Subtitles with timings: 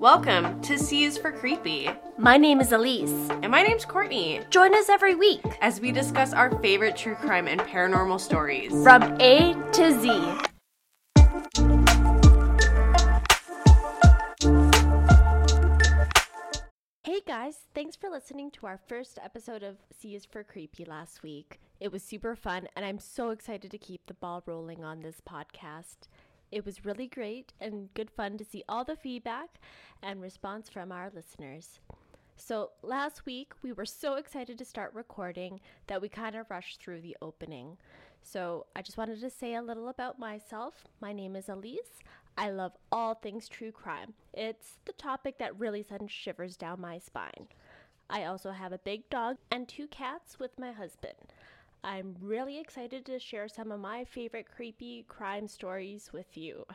[0.00, 1.90] Welcome to C is for Creepy.
[2.16, 3.38] My name is Elyse.
[3.42, 4.48] And my name's Kourtney.
[4.48, 9.02] Join us every week as we discuss our favorite true crime and paranormal stories from
[9.20, 10.08] A to Z.
[17.04, 21.22] Hey guys, thanks for listening to our first episode of C is for Creepy last
[21.22, 21.60] week.
[21.78, 25.20] It was super fun, and I'm so excited to keep the ball rolling on this
[25.20, 26.08] podcast.
[26.52, 29.60] It was really great and good fun to see all the feedback
[30.02, 31.80] and response from our listeners.
[32.36, 36.80] So, last week we were so excited to start recording that we kind of rushed
[36.80, 37.76] through the opening.
[38.22, 40.86] So, I just wanted to say a little about myself.
[41.00, 42.00] My name is Elyse.
[42.38, 44.14] I love all things true crime.
[44.32, 47.48] It's the topic that really sends shivers down my spine.
[48.08, 51.14] I also have a big dog and two cats with my husband.
[51.82, 56.66] I'm really excited to share some of my favorite creepy crime stories with you.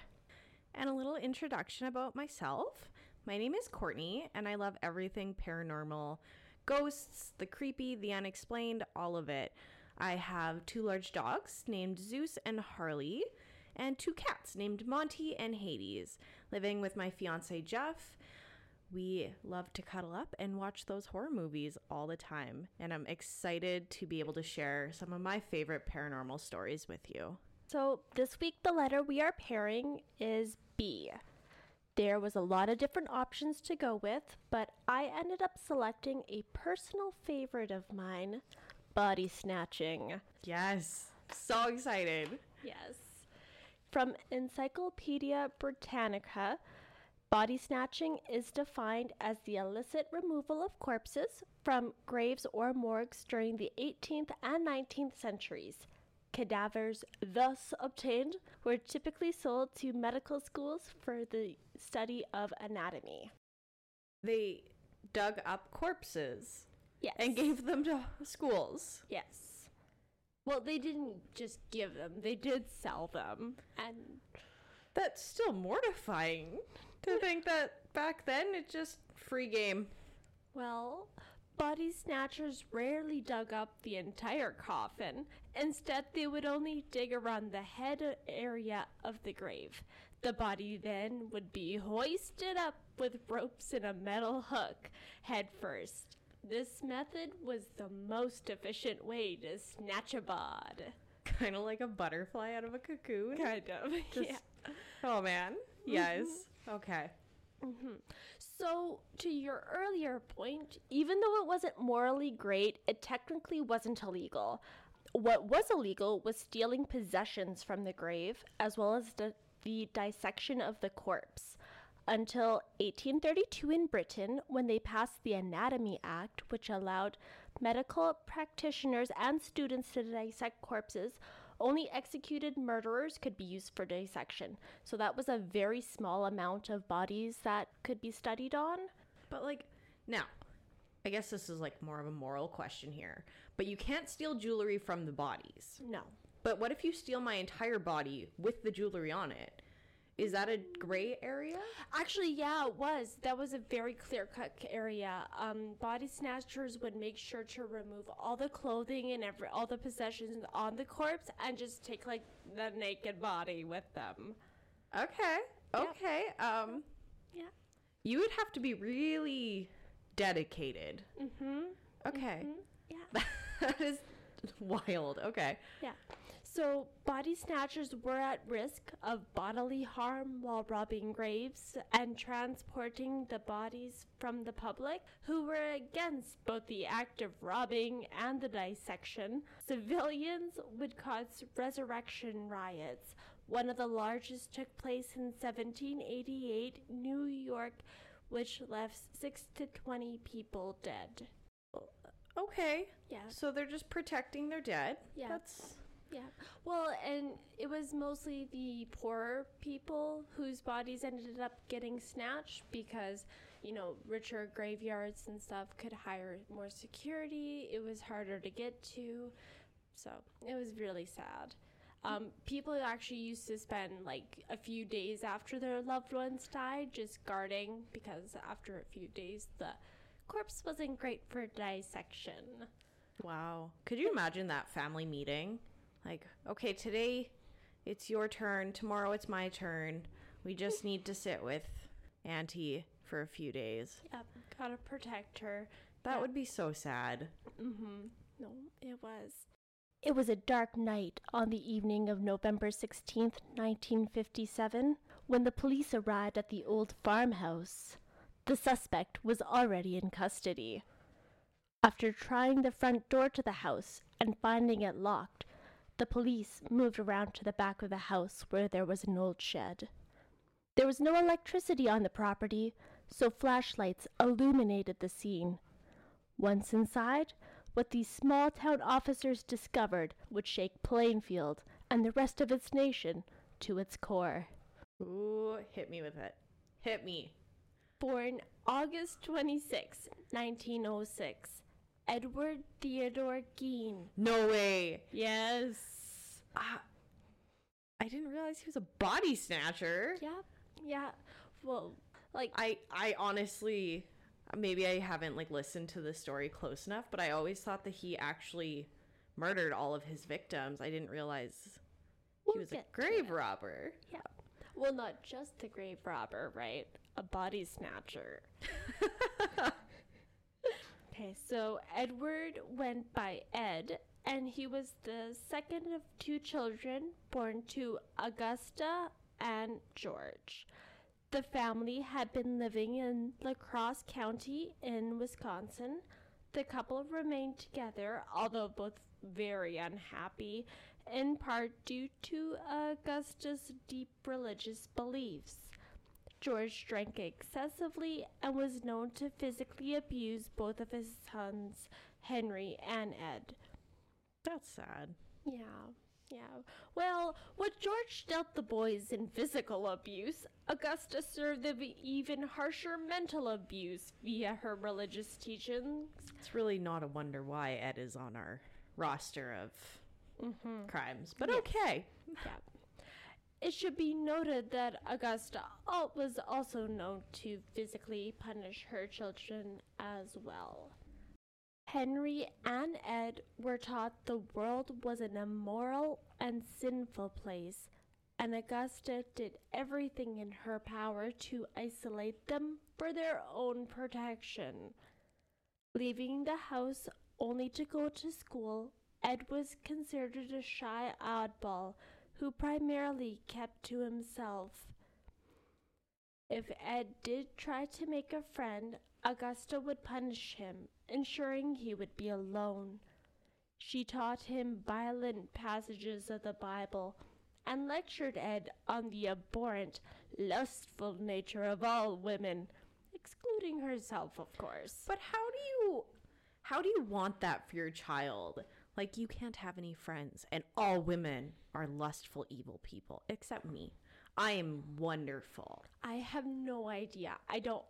[0.74, 2.90] And a little introduction about myself.
[3.28, 6.18] My name is Kourtney, and I love everything paranormal
[6.66, 9.54] ghosts, the creepy, the unexplained, all of it.
[10.00, 13.24] I have two large dogs named Zeus and Harley,
[13.76, 16.18] and two cats named Monty and Hades,
[16.52, 18.18] living with my fiance Jeff
[18.94, 22.68] we love to cuddle up and watch those horror movies all the time.
[22.80, 27.02] And I'm excited to be able to share some of my favorite paranormal stories with
[27.08, 27.38] you.
[27.68, 31.12] So, this week, the letter we are pairing is B.
[31.96, 36.24] There was a lot of different options to go with, but I ended up selecting
[36.30, 38.42] a personal favorite of mine
[38.94, 40.20] body snatching.
[40.44, 42.40] Yes, so excited.
[42.64, 42.96] Yes.
[43.92, 46.58] From Encyclopedia Britannica,
[47.36, 53.58] Body snatching is defined as the illicit removal of corpses from graves or morgues during
[53.58, 55.86] the 18th and 19th centuries.
[56.32, 63.34] Cadavers thus obtained were typically sold to medical schools for the study of anatomy.
[64.24, 64.64] They
[65.12, 66.68] dug up corpses.
[67.02, 67.16] Yes.
[67.20, 69.04] And gave them to schools.
[69.10, 69.68] Yes.
[70.46, 73.56] Well, they didn't just give them, they did sell them.
[73.78, 74.22] And
[74.94, 76.60] that's still mortifying
[77.06, 79.88] to think that back then it just free game.
[80.54, 81.08] Well,
[81.58, 85.26] body snatchers rarely dug up the entire coffin.
[85.60, 89.82] Instead, they would only dig around the head area of the grave.
[90.22, 94.90] The body then would be hoisted up with ropes and a metal hook
[95.22, 96.18] head first.
[96.48, 100.84] This method was the most efficient way to snatch a bod.
[101.26, 103.38] Kind of like a butterfly out of a cocoon.
[103.38, 103.92] Kind of.
[104.14, 104.38] Just, yeah.
[105.04, 105.54] Oh man.
[105.86, 106.22] Yes.
[106.22, 106.55] Mm-hmm.
[106.68, 107.10] Okay.
[107.64, 107.94] Mm-hmm.
[108.38, 114.62] So, to your earlier point, even though it wasn't morally great, it technically wasn't illegal.
[115.14, 119.34] What was illegal was stealing possessions from the grave, as well as the,
[119.64, 121.58] the dissection of the corpse.
[122.08, 127.18] Until 1832 in Britain, when they passed the Anatomy Act, which allowed
[127.60, 131.14] medical practitioners and students to dissect corpses
[131.60, 134.58] only executed murderers could be used for dissection.
[134.84, 138.78] So that was a very small amount of bodies that could be studied on.
[139.30, 139.66] But, like,
[140.08, 140.24] now,
[141.06, 143.26] I guess this is like more of a moral question here.
[143.58, 145.82] But you can't steal jewelry from the bodies.
[145.88, 146.02] No.
[146.44, 149.62] But what if you steal my entire body with the jewelry on it?
[150.18, 151.58] Is that a gray area?
[151.94, 153.18] Actually, yeah, it was.
[153.22, 155.26] That was a very clear cut area.
[155.38, 159.78] Um, body snatchers would make sure to remove all the clothing and every all the
[159.78, 162.24] possessions on the corpse and just take like
[162.56, 164.36] the naked body with them.
[164.96, 165.38] Okay.
[165.74, 166.24] Okay.
[166.40, 166.62] Yeah.
[166.62, 166.84] Um.
[167.34, 167.44] Yeah.
[168.04, 169.70] You would have to be really
[170.16, 171.02] dedicated.
[171.22, 171.60] Mm-hmm.
[172.08, 172.46] Okay.
[172.46, 172.52] Mm-hmm.
[172.90, 173.22] Yeah.
[173.60, 173.98] that is
[174.62, 175.20] wild.
[175.26, 175.58] Okay.
[175.84, 175.92] Yeah.
[176.56, 183.40] So, body snatchers were at risk of bodily harm while robbing graves and transporting the
[183.40, 189.42] bodies from the public, who were against both the act of robbing and the dissection.
[189.68, 193.16] Civilians would cause resurrection riots.
[193.48, 197.74] One of the largest took place in 1788, New York,
[198.30, 201.28] which left 6 to 20 people dead.
[202.38, 202.88] Okay.
[203.10, 203.28] Yeah.
[203.28, 204.98] So they're just protecting their dead.
[205.16, 205.28] Yeah.
[205.28, 205.76] That's
[206.12, 206.22] yeah.
[206.64, 213.26] Well, and it was mostly the poorer people whose bodies ended up getting snatched because,
[213.64, 217.70] you know, richer graveyards and stuff could hire more security.
[217.72, 219.32] It was harder to get to.
[219.96, 220.12] So
[220.48, 221.56] it was really sad.
[222.04, 226.90] Um, people actually used to spend like a few days after their loved ones died
[226.94, 229.70] just guarding because after a few days the
[230.28, 232.68] corpse wasn't great for dissection.
[233.24, 233.72] Wow.
[233.86, 235.58] Could you imagine that family meeting?
[236.06, 237.30] Like, okay, today
[237.86, 238.72] it's your turn.
[238.74, 240.04] Tomorrow it's my turn.
[240.44, 241.64] We just need to sit with
[242.24, 243.98] Auntie for a few days.
[244.14, 244.26] Yep,
[244.58, 245.68] gotta protect her.
[246.04, 246.22] That Yeah.
[246.22, 247.30] would be so sad.
[247.62, 248.08] Mm-hmm.
[248.40, 248.50] No,
[248.82, 249.48] it was.
[250.02, 255.94] It was a dark night on the evening of November 16th, 1957, when the police
[255.96, 257.98] arrived at the old farmhouse.
[258.46, 260.84] The suspect was already in custody.
[261.82, 265.46] After trying the front door to the house and finding it locked,
[265.98, 269.42] the police moved around to the back of the house where there was an old
[269.42, 269.88] shed.
[270.76, 272.76] There was no electricity on the property,
[273.08, 275.60] so flashlights illuminated the scene.
[276.38, 277.34] Once inside,
[277.74, 283.24] what these small town officers discovered would shake Plainfield and the rest of its nation
[283.62, 284.48] to its core.
[285.02, 286.36] Ooh, hit me with it.
[286.82, 287.34] Hit me.
[288.00, 291.62] Born August 26, 1906,
[292.08, 294.06] Edward Theodore Gein.
[294.18, 295.02] No way.
[295.12, 295.76] Yes.
[296.56, 296.82] Ah,
[298.00, 300.16] I didn't realize he was a body snatcher.
[300.22, 300.42] Yeah,
[300.84, 301.10] yeah.
[301.64, 301.94] Well,
[302.34, 304.06] like, I I honestly
[304.56, 307.94] maybe I haven't like listened to the story close enough, but I always thought that
[307.94, 308.88] he actually
[309.38, 310.82] murdered all of his victims.
[310.82, 311.54] I didn't realize
[312.46, 313.92] we'll he was a grave robber.
[314.12, 314.20] Yeah.
[314.76, 316.88] Well, not just the grave robber, right?
[317.18, 318.42] A body snatcher.
[321.16, 327.64] Okay, so Edward went by Ed, and he was the second of two children born
[327.70, 330.68] to Augusta and George.
[331.32, 336.02] The family had been living in La Crosse County in Wisconsin.
[336.52, 340.66] The couple remained together, although both very unhappy,
[341.10, 345.70] in part due to Augusta's deep religious beliefs.
[346.50, 351.90] George drank excessively and was known to physically abuse both of his sons,
[352.22, 353.56] Henry and Ed.
[354.44, 355.16] That's sad.
[355.52, 355.64] Yeah,
[356.30, 356.38] yeah.
[356.94, 363.48] Well, what George dealt the boys in physical abuse, Augusta served them even harsher mental
[363.50, 366.10] abuse via her religious teachings.
[366.38, 368.62] It's really not a wonder why Ed is on our
[368.98, 369.72] roster of
[370.44, 370.86] Mm-hmm.
[370.88, 371.58] crimes, but Yes.
[371.60, 372.06] okay.
[372.28, 372.52] Yeah.
[373.66, 379.82] It should be noted that Augusta al- was also known to physically punish her children
[379.98, 380.92] as well.
[381.88, 387.90] Henry and Ed were taught the world was an immoral and sinful place,
[388.38, 394.94] and Augusta did everything in her power to isolate them for their own protection.
[395.96, 397.10] Leaving the house
[397.40, 398.92] only to go to school,
[399.24, 401.96] Ed was considered a shy oddball
[402.40, 404.72] who primarily kept to himself.
[406.50, 412.16] If Ed did try to make a friend, Augusta would punish him, ensuring he would
[412.16, 413.00] be alone.
[413.80, 417.16] She taught him violent passages of the Bible
[417.66, 420.00] and lectured Ed on the abhorrent,
[420.38, 422.68] lustful nature of all women,
[423.14, 425.04] excluding herself, of course.
[425.08, 426.04] But how do you
[426.62, 428.64] how do you want that for your child?
[428.98, 433.94] Like you can't have any friends and all women are lustful evil people except me.
[434.38, 435.84] I am wonderful.
[436.04, 437.34] I have no idea.
[437.50, 437.84] I don't.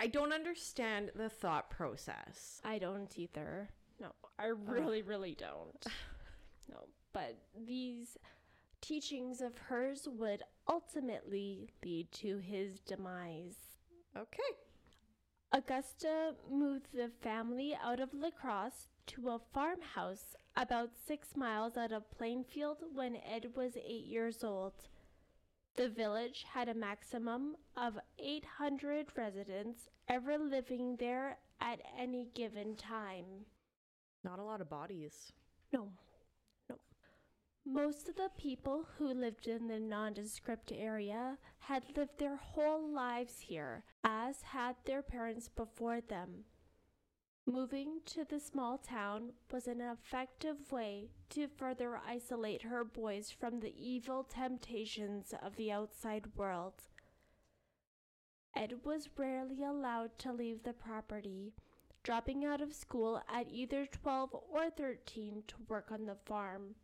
[0.00, 2.60] I don't understand the thought process.
[2.64, 3.68] I don't either.
[4.00, 4.08] No,
[4.38, 5.86] I really, really don't.
[6.70, 6.78] No,
[7.12, 7.36] but
[7.66, 8.16] these
[8.80, 13.56] teachings of hers would ultimately lead to his demise.
[14.16, 14.42] Okay.
[15.52, 21.92] Augusta moved the family out of La Crosse to a farmhouse about six miles out
[21.92, 24.74] of Plainfield when Ed was eight years old.
[25.76, 33.46] The village had a maximum of 800 residents ever living there at any given time.
[34.22, 35.32] Not a lot of bodies.
[35.72, 35.88] No,
[36.68, 36.76] no.
[37.64, 43.40] Most of the people who lived in the nondescript area had lived their whole lives
[43.40, 46.44] here, as had their parents before them.
[47.46, 53.58] Moving to the small town was an effective way to further isolate her boys from
[53.58, 56.84] the evil temptations of the outside world.
[58.54, 61.52] Ed was rarely allowed to leave the property,
[62.04, 66.76] dropping out of school at either 12 or 13 to work on the farm.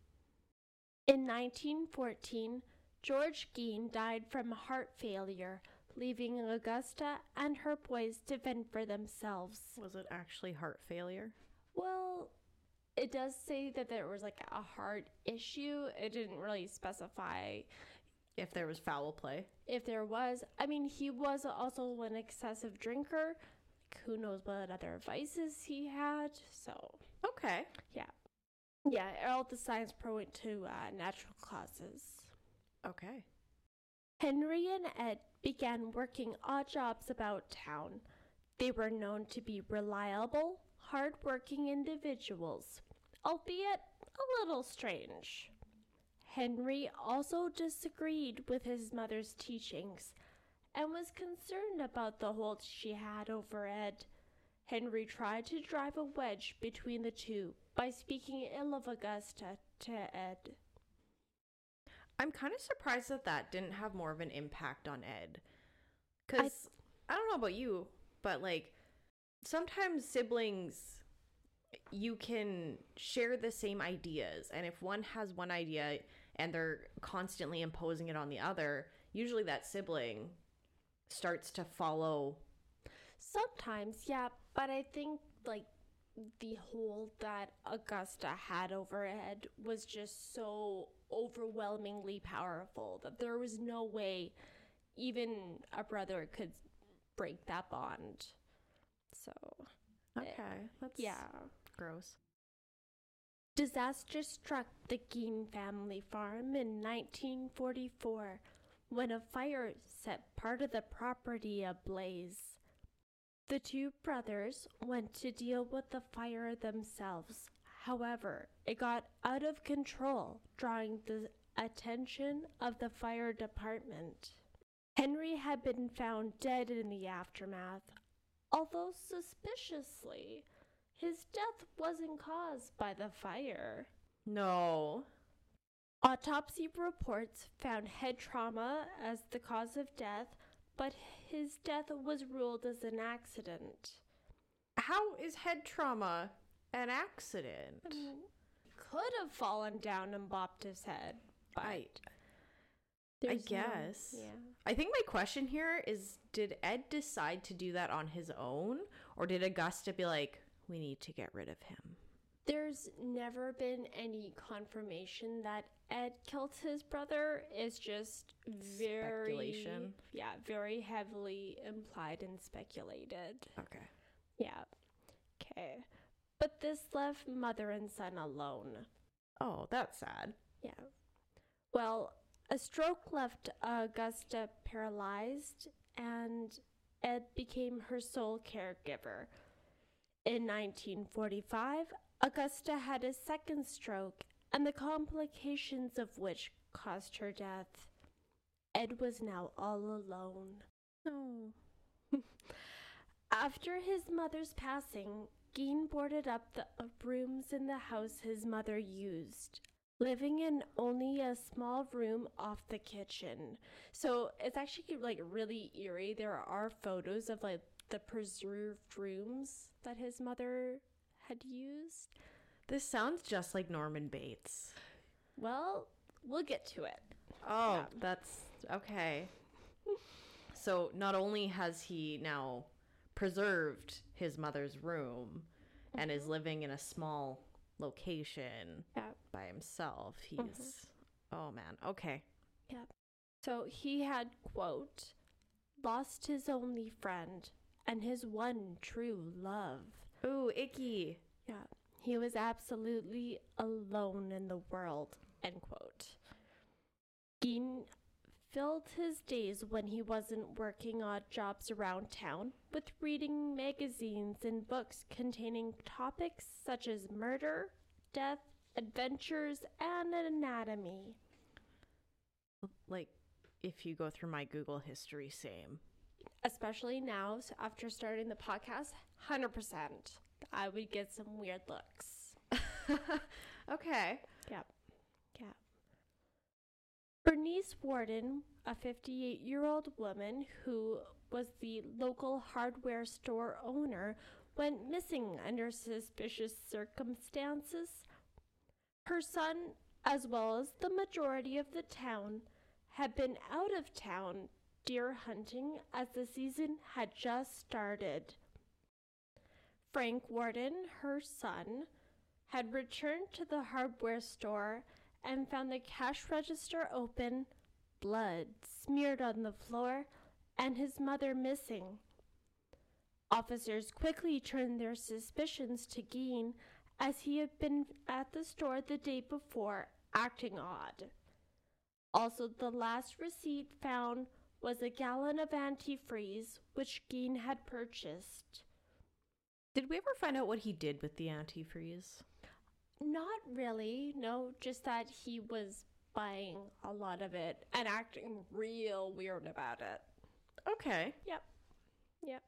[1.07, 2.63] In 1914,
[3.01, 5.61] George Gein died from heart failure,
[5.99, 9.59] leaving Augusta and her boys to fend for themselves.
[9.77, 11.31] Was it actually heart failure?
[11.75, 12.29] Well,
[12.95, 15.87] it does say that there was like a heart issue.
[16.01, 17.59] It didn't really specify
[18.37, 19.45] If there was foul play.
[19.67, 20.43] if there was.
[20.57, 23.35] I mean, he was also an excessive drinker.
[23.37, 26.31] Like, who knows what other vices he had?
[26.51, 26.91] So,
[27.25, 27.63] Okay.
[27.93, 28.05] yeah.
[28.89, 32.03] Yeah, all the signs point to uh, natural causes.
[32.87, 33.23] Okay.
[34.19, 38.01] Henry and Ed began working odd jobs about town.
[38.57, 42.81] They were known to be reliable, hard-working individuals,
[43.25, 45.49] albeit a little strange.
[46.25, 50.13] Henry also disagreed with his mother's teachings
[50.75, 54.03] and was concerned about the hold she had over Ed.
[54.65, 59.93] Henry tried to drive a wedge between the two by speaking ill of Augusta to
[59.93, 60.55] Ed.
[62.19, 65.39] I'm kind of surprised that that didn't have more of an impact on Ed.
[66.27, 66.69] Because
[67.09, 67.87] I, I don't know about you,
[68.21, 68.73] but like
[69.43, 70.99] sometimes siblings,
[71.91, 74.49] you can share the same ideas.
[74.53, 75.99] And if one has one idea
[76.35, 80.29] and they're constantly imposing it on the other, usually that sibling
[81.09, 82.35] starts to follow.
[83.17, 85.65] Sometimes, yeah, but I think like
[86.41, 93.59] the hold that Augusta had over Ed was just so overwhelmingly powerful that there was
[93.59, 94.31] no way
[94.95, 96.51] even a brother could
[97.17, 98.27] break that bond.
[99.13, 99.31] So,
[100.17, 101.27] Okay, eh, that's yeah.
[101.77, 102.15] gross.
[103.55, 108.39] Disaster struck the Gein family farm in 1944
[108.89, 112.55] when a fire set part of the property ablaze.
[113.49, 117.49] The two brothers went to deal with the fire themselves.
[117.89, 121.27] However, it got out of control, drawing the
[121.57, 124.35] attention of the fire department.
[124.95, 127.81] Henry had been found dead in the aftermath,
[128.51, 130.43] although suspiciously,
[130.97, 133.87] his death wasn't caused by the fire.
[134.23, 135.05] No.
[136.03, 140.27] Autopsy reports found head trauma as the cause of death,
[140.77, 140.93] but
[141.27, 143.93] his death was ruled as an accident.
[144.77, 146.29] How is head trauma
[146.73, 147.81] an accident?
[147.85, 148.15] I mean,
[148.77, 151.15] could have fallen down and bopped his head,
[151.55, 151.87] but I, I
[153.21, 154.15] there's no- guess.
[154.17, 154.31] yeah.
[154.65, 158.79] I think my question here is did Ed decide to do that on his own
[159.17, 161.77] or did Augusta be like we need to get rid of him?
[162.45, 167.43] There's never been any confirmation that Ed killed his brother.
[167.51, 169.93] It's just very Speculation.
[170.13, 173.45] Yeah, very heavily implied and speculated.
[173.59, 173.85] Okay.
[174.39, 174.63] Yeah.
[175.41, 175.83] Okay.
[176.39, 178.85] But this left mother and son alone.
[179.41, 180.33] Oh, that's sad.
[180.63, 180.71] Yeah.
[181.73, 182.13] Well,
[182.49, 185.67] a stroke left Augusta paralyzed,
[185.97, 186.51] and
[187.03, 189.27] Ed became her sole caregiver.
[190.25, 191.87] In 1945,
[192.21, 197.85] Augusta had a second stroke, and the complications of which caused her death.
[198.73, 200.63] Ed was now all alone.
[201.05, 201.51] No.
[202.13, 202.19] Oh.
[203.31, 206.65] After his mother's passing, Gein boarded up the
[207.03, 209.59] rooms in the house his mother used,
[209.99, 213.57] living in only a small room off the kitchen.
[213.91, 216.13] So it's actually like really eerie.
[216.17, 220.75] There are photos of like the preserved rooms that his mother
[221.27, 222.09] had used.
[222.67, 224.73] This sounds just like Norman Bates.
[225.37, 225.87] Well,
[226.27, 226.99] we'll get to it.
[227.47, 227.85] Oh, Yeah.
[227.99, 228.41] that's
[228.71, 229.27] okay.
[230.53, 232.65] So not only has he now
[233.19, 235.41] preserved his mother's room
[235.97, 237.41] and is living in a small
[237.77, 239.09] location Yeah.
[239.33, 241.35] by himself, he's mm-hmm.
[241.35, 241.75] oh man.
[241.85, 242.23] Okay.
[243.41, 245.13] So he had, quote,
[245.83, 247.49] lost his only friend
[247.87, 249.81] and his one true love.
[250.25, 251.19] Ooh, icky.
[251.47, 251.67] Yeah,
[252.01, 256.05] he was absolutely alone in the world, end quote.
[257.41, 257.83] Gein
[258.51, 264.67] filled his days when he wasn't working odd jobs around town with reading magazines and
[264.67, 267.69] books containing topics such as murder,
[268.13, 268.39] death,
[268.75, 271.15] adventures, and anatomy.
[272.89, 273.09] Like
[273.63, 275.79] if you go through my Google history, same.
[276.43, 278.93] Especially now, so after starting the podcast,
[279.29, 279.89] 100%.
[280.53, 282.35] I would get some weird looks.
[283.71, 284.21] okay.
[284.49, 284.65] Yep.
[287.25, 290.99] Bernice Worden, a 58 year old woman who
[291.31, 294.15] was the local hardware store owner,
[294.57, 297.89] went missing under suspicious circumstances.
[299.03, 299.73] Her son,
[300.05, 302.41] as well as the majority of the town,
[302.91, 304.49] had been out of town
[304.85, 308.33] deer hunting as the season had just started.
[309.91, 311.85] Frank Worden, her son,
[312.47, 314.83] had returned to the hardware store
[315.23, 317.45] and found the cash register open,
[318.01, 320.05] blood smeared on the floor,
[320.57, 321.99] and his mother missing.
[323.31, 326.53] Officers quickly turned their suspicions to Gein
[326.99, 331.05] as he had been at the store the day before acting odd.
[332.13, 334.25] Also, the last receipt found
[334.61, 338.63] was a gallon of antifreeze, which Gein had purchased.
[339.75, 342.23] Did we ever find out what he did with the antifreeze?
[343.01, 349.13] Not really, no, just that he was buying a lot of it and acting real
[349.13, 350.01] weird about it.
[350.69, 351.13] Okay.
[351.25, 351.43] Yep.
[352.25, 352.41] Yep.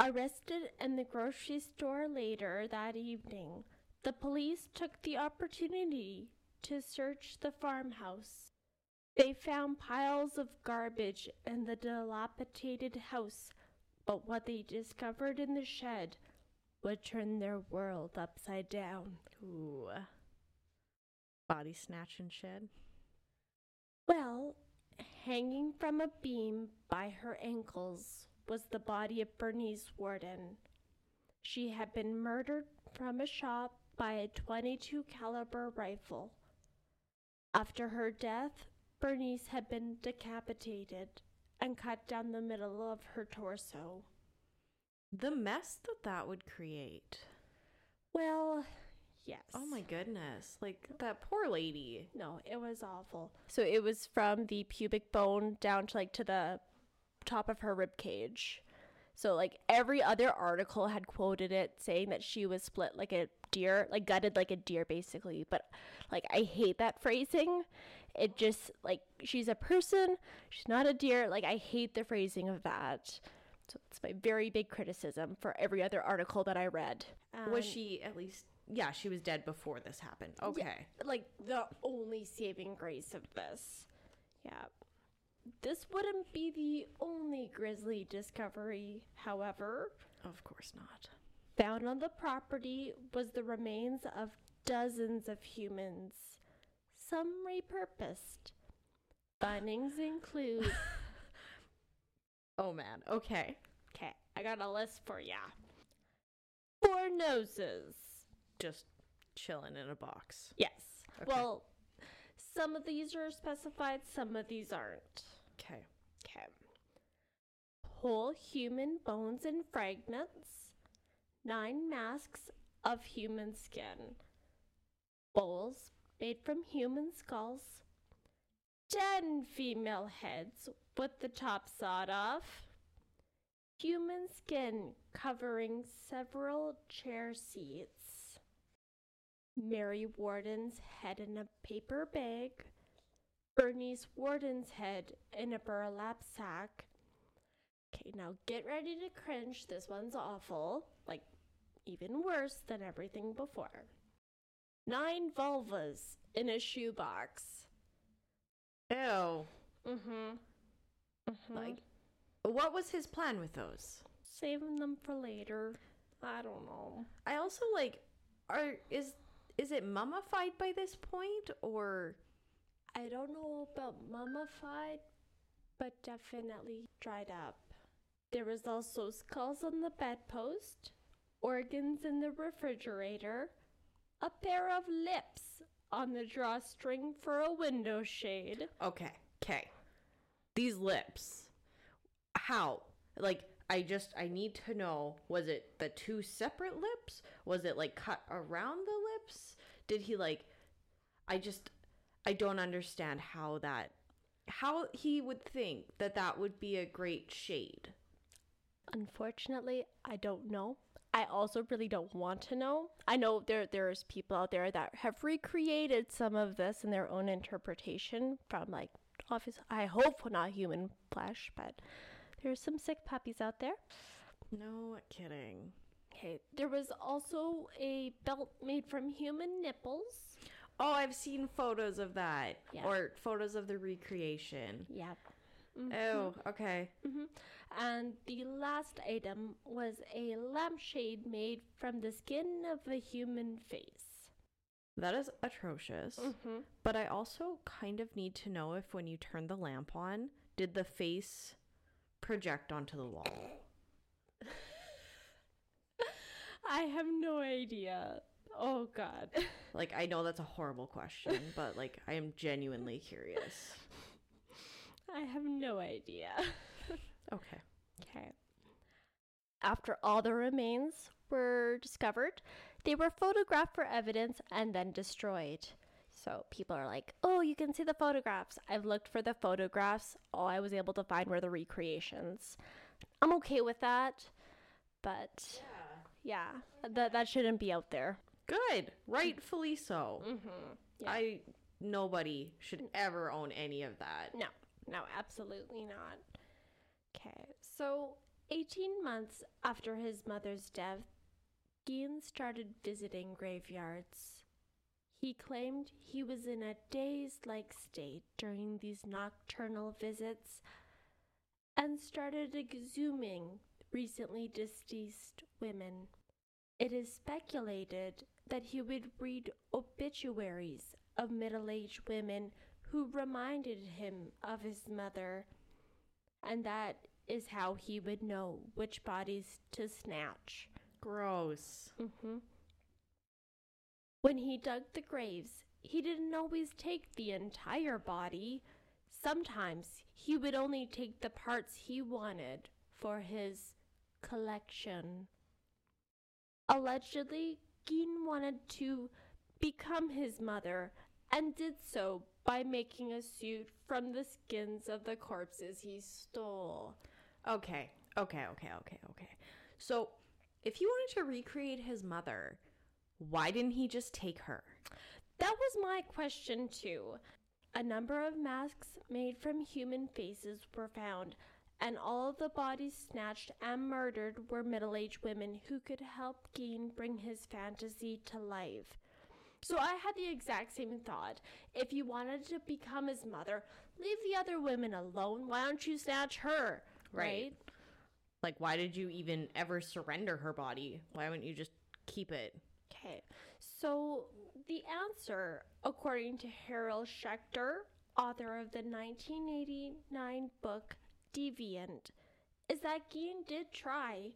[0.00, 3.64] Arrested in the grocery store later that evening,
[4.02, 6.28] the police took the opportunity
[6.62, 8.52] to search the farmhouse.
[9.16, 13.50] They found piles of garbage in the dilapidated house,
[14.06, 16.16] but what they discovered in the shed
[16.84, 19.16] would turn their world upside down.
[19.42, 19.88] Ooh.
[21.48, 22.68] Body snatch and shed.
[24.06, 24.54] Well,
[25.24, 30.58] hanging from a beam by her ankles was the body of Bernice Worden.
[31.42, 36.32] She had been murdered from a shot by a 22 caliber rifle.
[37.54, 38.66] After her death,
[39.00, 41.08] Bernice had been decapitated
[41.60, 44.02] and cut down the middle of her torso.
[45.20, 47.18] The mess that that would create.
[48.12, 48.64] Well, oh
[49.26, 49.42] yes.
[49.54, 50.56] Oh my goodness.
[50.60, 52.08] Like that poor lady.
[52.14, 53.30] No, it was awful.
[53.46, 56.60] So it was from the pubic bone down to like to the
[57.24, 58.62] top of her rib cage.
[59.14, 63.28] So like every other article had quoted it saying that she was split like a
[63.50, 65.46] deer, like gutted like a deer basically.
[65.48, 65.66] But
[66.10, 67.62] like I hate that phrasing.
[68.14, 70.16] It just like she's a person,
[70.50, 71.28] she's not a deer.
[71.28, 73.20] Like I hate the phrasing of that.
[73.68, 77.04] So it's my very big criticism for every other article that I read.
[77.50, 80.34] was um, she at least yeah, she was dead before this happened.
[80.42, 80.86] Okay.
[81.04, 83.86] like the only saving grace of this.
[84.44, 84.64] Yeah.
[85.62, 89.92] This wouldn't be the only grisly discovery, however.
[90.24, 91.08] Of course not.
[91.58, 94.30] Found on the property was the remains of
[94.64, 96.14] dozens of humans,
[96.96, 98.52] some repurposed.
[99.40, 100.72] Findings include.
[102.58, 103.02] Oh man.
[103.10, 103.56] Okay.
[103.96, 105.36] Okay, I got a list for ya.
[106.82, 107.94] Four noses.
[108.58, 108.84] Just
[109.34, 110.52] chilling in a box.
[110.56, 111.02] Yes.
[111.22, 111.30] Okay.
[111.32, 111.64] Well,
[112.54, 115.22] some of these are specified, some of these aren't.
[115.58, 115.80] Okay.
[116.24, 116.46] Okay.
[117.82, 120.70] Whole human bones and fragments.
[121.44, 122.50] Nine masks
[122.84, 124.16] of human skin.
[125.34, 125.90] Bowls
[126.20, 127.83] made from human skulls.
[128.94, 132.68] Ten female heads with the top sawed off.
[133.80, 138.38] Human skin covering several chair seats.
[139.60, 142.50] Mary Warden's head in a paper bag.
[143.56, 146.84] Bernice Worden's head in a burlap sack.
[147.92, 149.66] Okay, now get ready to cringe.
[149.66, 150.86] This one's awful.
[151.08, 151.22] Like,
[151.84, 153.86] even worse than everything before.
[154.86, 157.63] Nine vulvas in a shoebox.
[158.90, 159.46] Ew.
[159.86, 160.36] Mm-hmm.
[161.28, 161.54] Mm-hmm.
[161.54, 161.78] Like
[162.42, 164.02] what was his plan with those?
[164.44, 165.74] saving them for later.
[166.22, 167.04] I don't know.
[167.26, 167.98] I also like
[168.48, 169.14] are is
[169.56, 172.16] is it mummified by this point or
[172.96, 175.00] I don't know about mummified,
[175.78, 177.58] but definitely dried up.
[178.32, 180.90] There was also skulls on the bedpost,
[181.40, 183.50] organs in the refrigerator,
[184.22, 185.53] a pair of lips
[185.92, 188.68] on the drawstring for a window shade.
[188.82, 189.12] Okay.
[189.42, 189.68] Okay.
[190.54, 191.48] These lips.
[192.36, 192.82] How?
[193.18, 197.22] Like I just I need to know was it the two separate lips?
[197.44, 199.56] Was it like cut around the lips?
[199.86, 200.44] Did he like
[201.28, 201.70] I just
[202.26, 203.90] I don't understand how that
[204.48, 207.92] how he would think that that would be a great shade.
[208.92, 210.76] Unfortunately, I don't know.
[211.14, 212.90] I also really don't want to know.
[213.06, 217.08] I know there there's people out there that have recreated some of this in their
[217.10, 218.90] own interpretation from like
[219.30, 221.80] obvious I hope not human flesh, but
[222.42, 223.74] there's some sick puppies out there.
[224.50, 225.72] No kidding.
[226.12, 230.36] Okay, there was also a belt made from human nipples.
[230.80, 232.84] Oh, I've seen photos of that Yeah.
[232.86, 234.86] or photos of the recreation.
[235.76, 235.98] Yep.
[236.14, 236.90] Oh, okay.
[237.06, 237.24] hmm
[237.78, 244.30] And the last item was a lampshade made from the skin of a human face.
[244.96, 246.16] That is atrocious.
[246.16, 246.58] Mm-hmm.
[246.84, 250.30] But I also kind of need to know if when you turn the lamp on,
[250.56, 251.54] did the face
[252.20, 253.26] project onto the wall?
[256.70, 258.22] I have no idea.
[258.58, 259.30] Oh God.
[259.72, 263.72] Like, I know that's a horrible question, but like, I am genuinely curious.
[265.12, 266.30] I have no idea.
[267.32, 267.56] Okay.
[268.02, 268.32] Okay.
[269.62, 272.42] After all the remains were discovered,
[272.84, 275.66] they were photographed for evidence and then destroyed.
[276.12, 278.58] So people are like, oh, you can see the photographs.
[278.68, 280.16] I've looked for the photographs.
[280.32, 282.56] All I was able to find were the recreations.
[283.22, 284.22] I'm okay with that,
[285.02, 285.62] but
[286.22, 286.48] yeah,
[286.88, 288.18] that that shouldn't be out there.
[288.46, 288.92] Good.
[289.08, 290.22] Rightfully so.
[290.28, 290.48] Mm-hmm.
[291.00, 291.10] Yeah.
[291.10, 291.40] I
[291.80, 294.30] nobody should ever own any of that.
[294.34, 294.46] No,
[294.90, 296.18] no, absolutely not.
[297.16, 298.16] Okay, so
[298.50, 301.00] 18 months after his mother's death,
[301.88, 304.44] Gein started visiting graveyards.
[305.20, 310.60] He claimed he was in a dazed like state during these nocturnal visits
[311.76, 313.58] and started exhuming
[313.92, 316.08] recently deceased women.
[316.78, 322.50] It is speculated that he would read obituaries of middle aged women
[322.94, 325.44] who reminded him of his mother,
[326.48, 326.94] and that
[327.26, 330.68] is how he would know which bodies to snatch.
[331.00, 331.92] Gross.
[331.98, 332.36] hmm
[334.20, 338.62] When he dug the graves, he didn't always take the entire body.
[339.10, 343.74] Sometimes he would only take the parts he wanted for his
[344.22, 345.26] collection.
[346.68, 349.10] Allegedly, Gein wanted to
[349.58, 350.92] become his mother
[351.32, 356.94] and did so by making a suit from the skins of the corpses he stole.
[357.48, 357.90] Okay.
[358.16, 359.28] Okay, okay, okay, okay.
[359.78, 360.10] So,
[360.62, 362.58] if he wanted to recreate his mother,
[363.18, 364.62] why didn't he just take her?
[365.38, 367.16] That was my question too.
[367.74, 371.34] A number of masks made from human faces were found,
[371.80, 376.46] and all of the bodies snatched and murdered were middle aged women who could help
[376.54, 379.00] Gein bring his fantasy to life.
[379.64, 381.40] So I had the exact same thought.
[381.74, 383.64] If you wanted to become his mother,
[383.98, 385.48] leave the other women alone.
[385.48, 386.82] Why don't you snatch her?
[387.12, 387.54] Right?
[388.42, 391.00] Like, why did you even ever surrender her body?
[391.14, 391.70] Why wouldn't you just
[392.04, 392.54] keep it?
[392.92, 393.22] Okay,
[393.80, 394.26] so
[394.68, 397.76] the answer, according to Harold Schechter,
[398.18, 400.94] author of the 1989 book
[401.32, 402.10] Deviant,
[402.68, 404.32] is that Gein did try.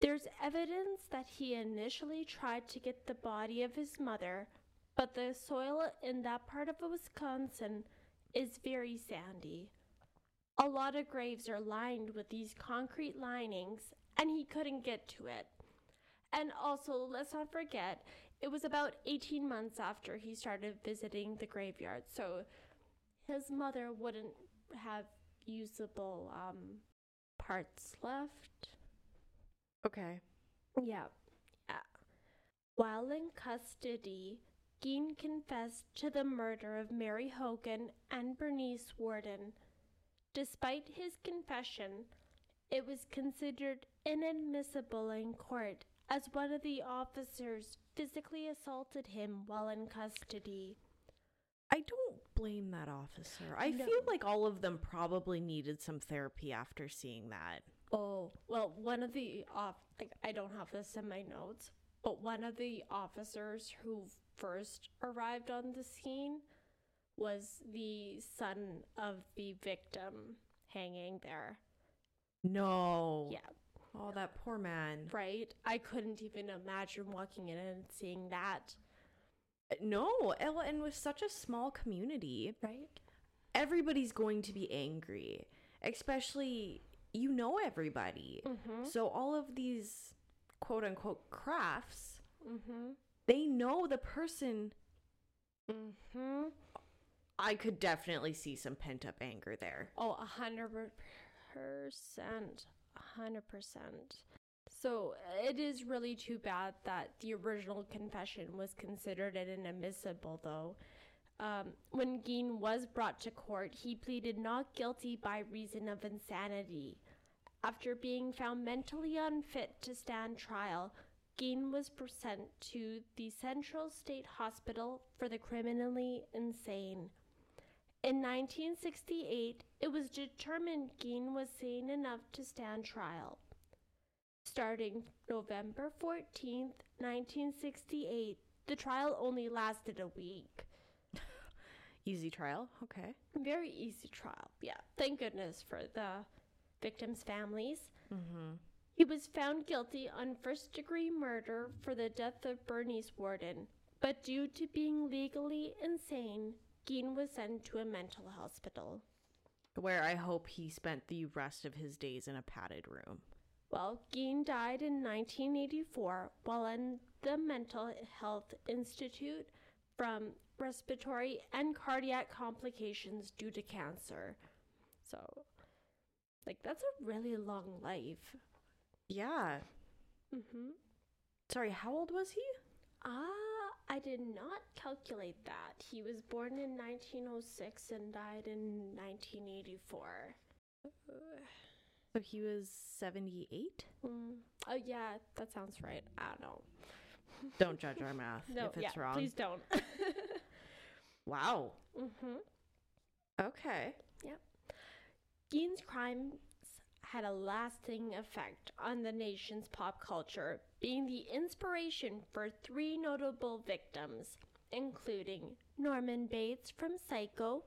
[0.00, 4.46] There's evidence that he initially tried to get the body of his mother,
[4.96, 7.84] but the soil in that part of Wisconsin
[8.34, 9.68] is very sandy.
[10.58, 13.80] A lot of graves are lined with these concrete linings,
[14.16, 15.46] and he couldn't get to it.
[16.32, 18.06] And also, let's not forget,
[18.40, 22.44] it was about 18 months after he started visiting the graveyard, so
[23.26, 24.32] his mother wouldn't
[24.82, 25.04] have
[25.44, 26.78] usable um,
[27.38, 28.68] parts left.
[29.86, 30.20] Okay.
[30.82, 31.04] Yeah.
[31.68, 31.76] Yeah.
[32.76, 34.40] While in custody,
[34.82, 39.52] Gein confessed to the murder of Mary Hogan and Bernice Worden.
[40.34, 42.04] Despite his confession,
[42.70, 49.68] it was considered inadmissible in court as one of the officers physically assaulted him while
[49.68, 50.76] in custody.
[51.72, 53.56] I don't blame that officer.
[53.56, 53.84] I No.
[53.86, 57.62] feel like all of them probably needed some therapy after seeing that.
[57.92, 61.70] Oh, well, one of the off like I don't have this in my notes,
[62.02, 66.40] but one of the officers who first arrived on the scene
[67.16, 70.36] was the son of the victim
[70.68, 71.58] hanging there.
[72.44, 73.28] No.
[73.32, 73.38] Yeah,
[73.98, 75.08] Oh, that poor man.
[75.12, 75.52] right?
[75.64, 78.74] I couldn't even imagine walking in and seeing that.
[79.82, 82.88] No, and and with such a small community, Right?
[83.54, 85.46] everybody's going to be angry,
[85.82, 86.82] especially
[87.14, 88.42] you know everybody.
[88.46, 88.84] Mm-hmm.
[88.90, 90.14] So all of these
[90.60, 92.90] quote unquote crafts, Mm-hmm.
[93.26, 94.72] They know the person.
[95.70, 96.48] Mm-hmm.
[97.38, 99.90] I could definitely see some pent up anger there.
[99.98, 100.70] Oh, a hundred
[101.52, 104.20] percent, a hundred percent.
[104.68, 110.76] So it is really too bad that the original confession was considered inadmissible, though.
[111.38, 116.96] Um, when Gein was brought to court, he pleaded not guilty by reason of insanity.
[117.62, 120.92] After being found mentally unfit to stand trial,
[121.38, 122.40] Gein was sent
[122.72, 127.10] to the Central State Hospital for the criminally insane.
[128.02, 133.38] In 1968, it was determined Gein was sane enough to stand trial.
[134.44, 140.64] Starting November 14th, 1968, the trial only lasted a week.
[142.06, 142.68] Easy trial.
[142.82, 143.14] Okay.
[143.36, 144.50] Very easy trial.
[144.62, 146.24] Yeah, thank goodness for the
[146.80, 147.78] victims' families.
[148.14, 148.54] Mm-hmm.
[148.96, 153.68] He was found guilty on first degree murder for the death of Bernice Worden,
[154.00, 156.54] but due to being legally insane,
[156.86, 159.00] Gein was sent to a mental hospital.
[159.74, 163.20] Where I hope he spent the rest of his days in a padded room.
[163.70, 169.46] Well, Gein died in 1984 while in the Mental Health Institute
[169.96, 174.36] from respiratory, and cardiac complications due to cancer.
[175.10, 175.44] So,
[176.46, 178.36] like, that's a really long life.
[179.08, 179.58] Yeah.
[180.34, 180.70] Mm-hmm.
[181.48, 182.42] Sorry, how old was he?
[183.04, 183.22] Ah,
[183.88, 185.74] I did not calculate that.
[185.90, 190.00] He was born in 1906 and died in 1984.
[192.12, 193.84] So he was 78?
[194.04, 194.10] Mm.
[194.68, 196.02] Oh, yeah, that sounds right.
[196.18, 196.60] I don't know.
[197.58, 199.14] Don't judge our math No, if it's yeah, wrong.
[199.14, 199.60] please don't.
[201.26, 201.72] Wow.
[201.98, 202.36] mm-hmm.
[203.40, 203.92] Okay.
[204.24, 204.38] Yep.
[205.50, 206.34] Gein's crimes
[207.12, 213.62] had a lasting effect on the nation's pop culture, being the inspiration for three notable
[213.66, 214.38] victims,
[214.72, 217.62] including Norman Bates from Psycho,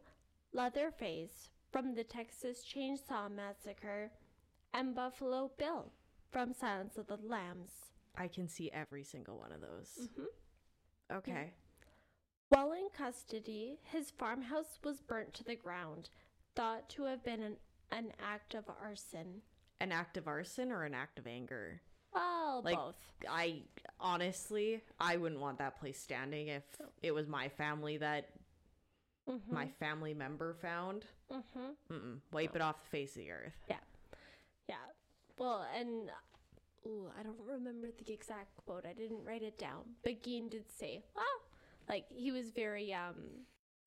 [0.51, 4.11] Leatherface from the Texas Chainsaw Massacre,
[4.73, 5.91] and Buffalo Bill
[6.31, 7.71] from Silence of the Lambs.
[8.17, 10.07] I can see every single one of those.
[10.09, 11.17] Mm-hmm.
[11.17, 11.53] Okay.
[12.49, 16.09] While in custody, his farmhouse was burnt to the ground,
[16.55, 17.57] thought to have been an,
[17.91, 19.41] an act of arson.
[19.81, 21.81] An act of arson or an act of anger?
[22.13, 22.95] Well, Like, both.
[23.29, 23.61] I
[23.99, 26.63] honestly, I wouldn't want that place standing if
[27.01, 28.29] it was my family that
[29.29, 29.53] Mm-hmm.
[29.53, 31.05] my family member found.
[31.31, 32.13] Mm-hmm.
[32.31, 33.53] Wipe it off the face of the earth.
[33.69, 33.75] Yeah.
[34.67, 34.75] Yeah.
[35.37, 36.09] Well, and
[36.87, 38.87] ooh, I don't remember the exact quote.
[38.89, 39.81] I didn't write it down.
[40.03, 41.25] But Gein did say, "Well,
[41.87, 43.17] like he was very um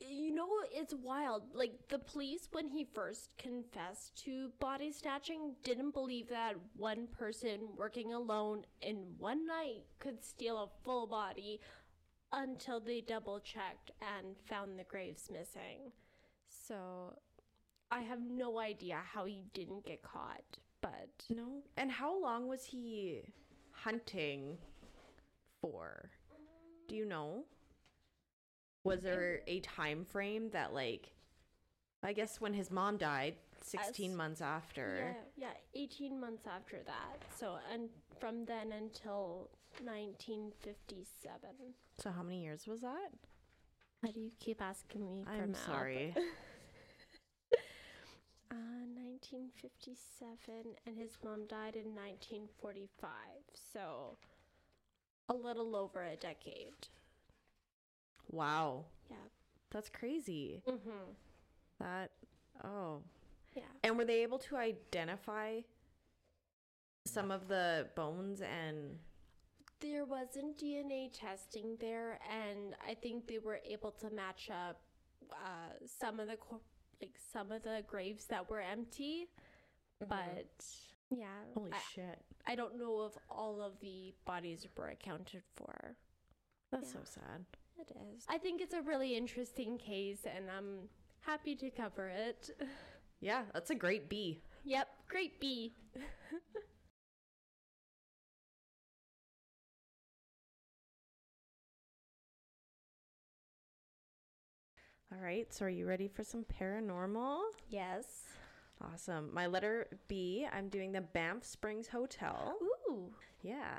[0.00, 1.44] You know, it's wild.
[1.54, 7.60] Like, the police, when he first confessed to body snatching, didn't believe that one person
[7.76, 11.60] working alone in one night could steal a full body
[12.32, 15.92] until they double checked and found the graves missing.
[16.48, 17.14] So,
[17.90, 21.62] I have no idea how he didn't get caught, but No.
[21.76, 23.22] And how long was he
[23.70, 24.58] hunting
[25.60, 26.10] for?
[26.88, 27.44] Do you know?
[28.84, 31.10] Was there a time frame that like
[32.02, 35.16] I guess when his mom died 16 As- months after.
[35.38, 37.22] Yeah, yeah, 18 months after that.
[37.34, 37.88] So, and
[38.20, 39.48] from then until
[39.82, 41.48] 1957.
[41.98, 43.10] So how many years was that?
[44.00, 45.64] Why do you keep asking me I'm math?
[45.64, 46.14] sorry.
[48.50, 53.10] Uh, 1957, and his mom died in 1945.
[53.72, 54.16] So,
[55.28, 56.86] a little over a decade.
[58.30, 58.84] Wow.
[59.10, 59.16] Yeah.
[59.70, 60.62] That's crazy.
[60.68, 61.12] Mm-hmm.
[61.80, 62.10] That
[62.62, 63.02] oh.
[63.54, 63.62] Yeah.
[63.82, 65.60] And were they able to identify
[67.06, 68.98] some of the bones and
[69.80, 74.80] There wasn't DNA testing there, and I think they were able to match up
[75.32, 76.36] uh, some of the
[77.00, 79.28] like some of the graves that were empty,
[80.08, 80.64] but
[81.10, 82.18] yeah, holy I, shit.
[82.46, 85.96] I don't know if all of the bodies were accounted for.
[86.70, 87.00] That's yeah.
[87.00, 87.44] so sad.
[87.78, 88.24] It is.
[88.28, 90.88] I think it's a really interesting case, and I'm
[91.20, 92.50] happy to cover it.
[93.20, 94.42] Yeah, that's a great B.
[94.64, 95.72] yep, great B.
[105.12, 107.40] All right, so are you ready for some paranormal?
[107.68, 108.04] yes.
[108.92, 109.30] Awesome.
[109.32, 112.54] My letter B, I'm doing the Banff Springs Hotel.
[112.90, 113.12] Ooh.
[113.40, 113.78] Yeah.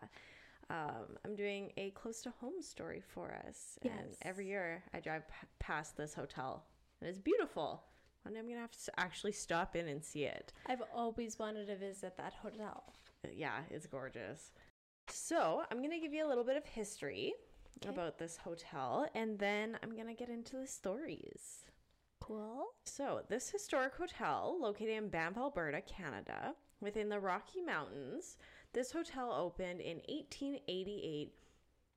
[0.70, 3.78] Um, I'm doing a close to home story for us.
[3.84, 6.66] And every year I drive p- past this hotel.
[7.02, 7.84] And it's beautiful.
[8.28, 10.52] Day I'm gonna have to actually stop in and see it.
[10.66, 12.92] I've always wanted to visit that hotel.
[13.32, 14.52] Yeah, it's gorgeous.
[15.10, 17.34] So I'm gonna give you a little bit of history
[17.84, 17.90] Okay.
[17.90, 21.66] about this hotel, and then I'm gonna get into the stories.
[22.22, 22.68] Cool.
[22.86, 28.38] So, this historic hotel, located in Banff, Alberta, Canada, within the Rocky Mountains,
[28.76, 31.34] this hotel opened in 1888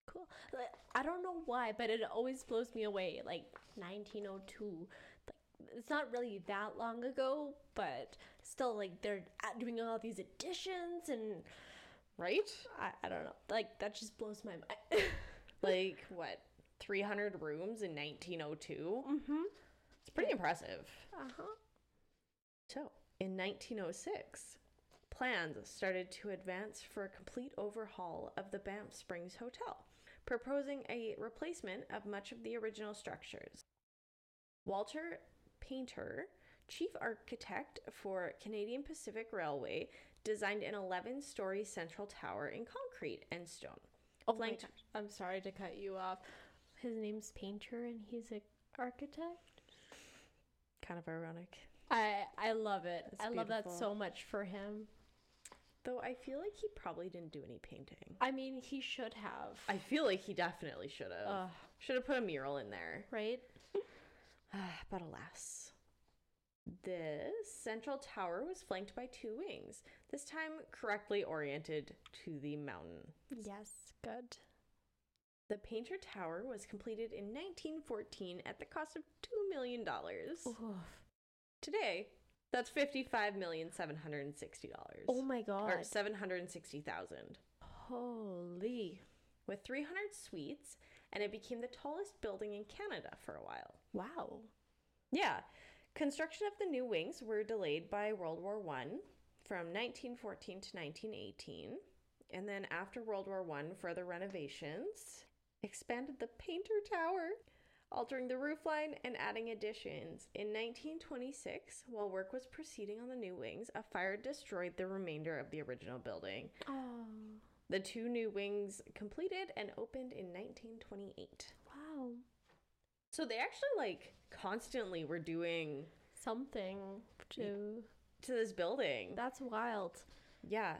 [0.07, 0.29] Cool.
[0.53, 3.21] Like, I don't know why, but it always blows me away.
[3.27, 4.65] Like 1902.
[5.27, 9.25] Like, it's not really that long ago, but still, like they're
[9.59, 11.43] doing all these additions, and
[12.19, 12.51] Right?
[12.81, 13.37] I, I don't know.
[13.51, 15.05] Like that just blows my mind.
[15.63, 16.41] like what
[16.81, 19.43] 300 rooms in 1902 mm-hmm.
[20.01, 21.43] it's pretty impressive Uh huh.
[22.69, 24.59] so in 1906
[25.11, 29.87] plans started to advance for a complete overhaul of the banff springs hotel
[30.27, 33.65] proposing a replacement of much of the original structures
[34.67, 35.19] walter
[35.61, 36.27] painter
[36.69, 39.89] chief architect for canadian pacific railway
[40.25, 43.81] designed an 11 story central tower in concrete and stone
[44.29, 44.85] Oh my Flanked- gosh.
[44.97, 46.19] I'm sorry to cut you off.
[46.81, 48.41] His name's Painter, and he's an
[48.79, 49.63] architect.
[50.83, 51.57] kind of ironic
[51.91, 53.05] I I love it.
[53.11, 54.87] That's I love that so much for him.
[55.85, 58.17] Though I feel like he probably didn't do any painting.
[58.21, 59.57] I mean, he should have.
[59.69, 61.51] I feel like he definitely should have.
[61.79, 63.05] Should have put a mural in there.
[63.11, 63.41] right?
[64.91, 65.71] but alas.
[66.83, 73.13] This central tower was flanked by two wings, this time correctly oriented to the mountain.
[73.31, 74.37] Yes, good.
[75.49, 79.85] The Painter Tower was completed in 1914 at the cost of $2 million.
[81.63, 82.09] Today,
[82.53, 85.05] that's $55,760.
[85.09, 85.71] Oh my god.
[85.71, 87.39] Or 760,000.
[87.61, 89.01] Holy.
[89.47, 90.77] with 300 suites,
[91.13, 93.77] and it became the tallest building in Canada for a while.
[93.93, 94.41] Wow.
[95.13, 95.41] Yeah,
[95.95, 98.99] construction of the new wings were delayed by World War One
[99.45, 101.77] from 1914 to 1918,
[102.33, 105.25] and then after World War One, further renovations
[105.67, 107.31] expanded the Painter Tower,
[107.93, 110.29] altering the roofline and adding additions.
[110.35, 115.39] In 1926, while work was proceeding on the new wings, a fire destroyed the remainder
[115.39, 116.49] of the original building.
[116.69, 117.05] Oh.
[117.69, 121.53] The two new wings completed and opened in 1928.
[121.67, 122.11] Wow.
[123.11, 126.79] So they actually like constantly were doing Something
[127.31, 127.83] to.
[128.23, 129.15] to this building.
[129.17, 130.03] That's wild.
[130.49, 130.77] Yeah.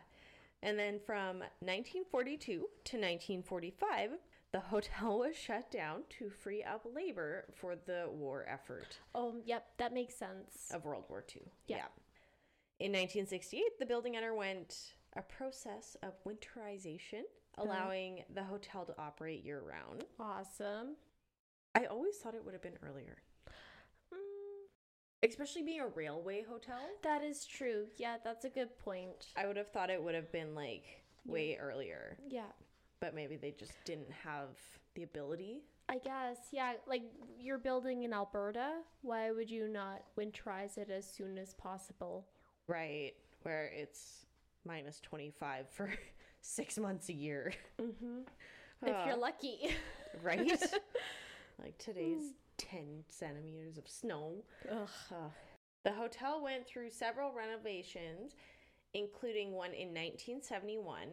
[0.63, 4.11] And then from 1942 to 1945,
[4.53, 9.67] the hotel was shut down to free up labor for the war effort Oh, yep,
[9.79, 10.71] that makes sense.
[10.73, 11.43] of World War II.
[11.67, 11.87] Yeah.
[12.79, 17.23] In 1968, the building underwent a process of winterization,
[17.57, 20.05] allowing the hotel to operate year round.
[20.21, 20.97] Awesome.
[21.75, 23.17] I always thought it would have been earlier,
[24.13, 26.79] Mm, especially being a railway hotel.
[27.03, 27.87] that is true.
[27.97, 29.29] Yeah, that's a good point.
[29.37, 30.85] I would have thought it would have been like
[31.25, 32.53] way earlier, Yeah.
[33.01, 34.49] But maybe they just didn't have
[34.95, 35.63] the ability.
[35.89, 37.03] I guess, yeah, like
[37.39, 42.27] you're building in Alberta, why would you not winterize it as soon as possible?
[42.67, 44.27] Right, where it's
[44.65, 45.91] minus 25 for
[46.41, 47.53] six months a year.
[47.81, 48.21] Mm-hmm.
[48.83, 49.71] If you're Uh, lucky.
[50.23, 50.63] right?
[51.63, 54.45] like today's 10 centimeters of snow.
[54.71, 54.89] Ugh.
[55.11, 55.29] Uh,
[55.85, 58.35] The hotel went through several renovations,
[58.93, 61.09] including one in 1971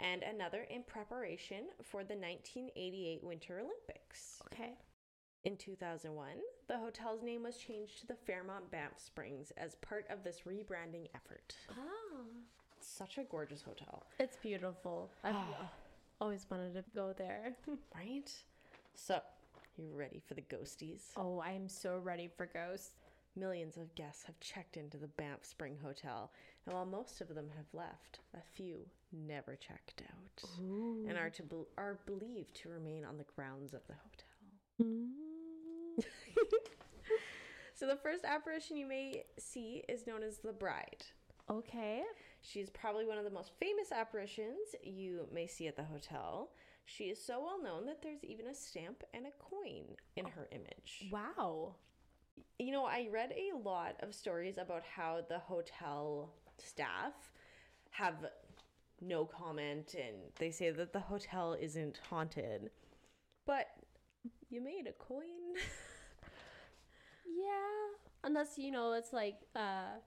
[0.00, 4.40] and another in preparation for the 1988 Winter Olympics.
[4.52, 4.74] Okay.
[5.44, 6.28] In 2001,
[6.68, 11.08] the hotel's name was changed to the Fairmont Banff Springs as part of this rebranding
[11.14, 11.54] effort.
[11.70, 12.24] Oh.
[12.80, 15.10] Such a gorgeous hotel, It's beautiful.
[15.22, 15.70] I've ah.
[16.20, 17.54] always wanted to go there.
[17.94, 18.30] right?
[18.94, 19.20] So,
[19.76, 21.00] you ready for the ghosties?
[21.16, 22.92] oh, I am so ready for ghosts.
[23.36, 26.30] Millions of guests have checked into the Banff Spring Hotel,
[26.66, 30.48] and while most of them have left, a few never checked out
[31.08, 35.04] and are to bel are believed to remain on the grounds of the hotel.
[35.98, 36.04] Mm.
[37.74, 41.04] So the first apparition you may see is known as the bride.
[41.50, 42.02] Okay.
[42.40, 46.50] She's probably one of the most famous apparitions you may see at the hotel.
[46.86, 50.48] She is so well known that there's even a stamp and a coin in her
[50.52, 51.08] image.
[51.10, 51.74] Wow.
[52.58, 57.12] You know, I read a lot of stories about how the hotel staff
[57.90, 58.16] have
[59.00, 62.70] no comment and they say that the hotel isn't haunted.
[63.46, 63.66] But
[64.50, 65.54] you made a coin.
[67.26, 67.98] Yeah.
[68.22, 69.98] Unless, you know, it's like, uh,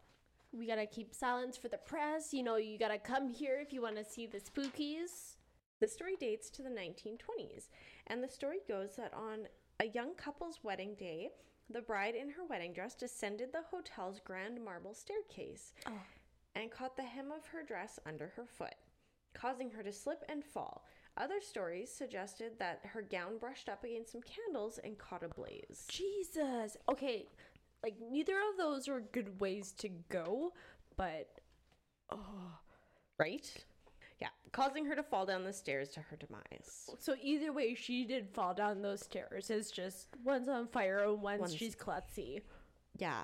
[0.52, 2.34] we gotta keep silence for the press.
[2.34, 5.36] You know, you gotta come here if you wanna see the spookies.
[5.80, 7.70] The story dates to the 1920s,
[8.08, 9.48] and the story goes that on
[9.80, 11.30] a young couple's wedding day,
[11.70, 15.92] the bride in her wedding dress descended the hotel's grand marble staircase Oh.
[16.58, 18.76] And caught the hem of her dress under her foot,
[19.34, 20.86] causing her to slip and fall.
[21.18, 25.86] Other stories suggested that her gown brushed up against some candles and caught a blaze.
[25.90, 26.78] Jesus.
[26.90, 27.28] Okay,
[27.84, 30.54] like neither of those are good ways to go,
[30.96, 31.28] but
[32.12, 32.60] oh.
[33.20, 33.52] Right?
[34.20, 36.90] Yeah, causing her to fall down the stairs to her demise.
[37.00, 39.50] So either way, she did fall down those stairs.
[39.50, 42.42] It's just one's on fire and one's, One's- she's klutzy.
[42.98, 43.24] Yeah.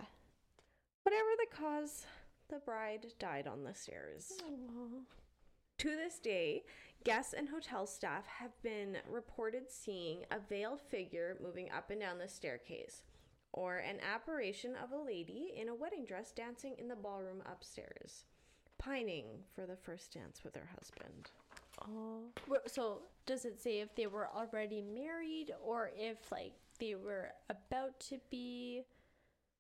[1.04, 2.06] Whatever the cause,
[2.50, 4.34] the bride died on the stairs.
[5.80, 6.64] To this day,
[7.04, 12.20] guests and hotel staff have been reported seeing a veiled figure moving up and down
[12.20, 13.04] the staircase,
[13.52, 18.26] or an apparition of a lady in a wedding dress dancing in the ballroom upstairs,
[18.78, 21.32] pining for the first dance with her husband.
[21.82, 22.30] Oh.
[22.68, 28.00] So does it say if they were already married or if like they were about
[28.02, 28.84] to be?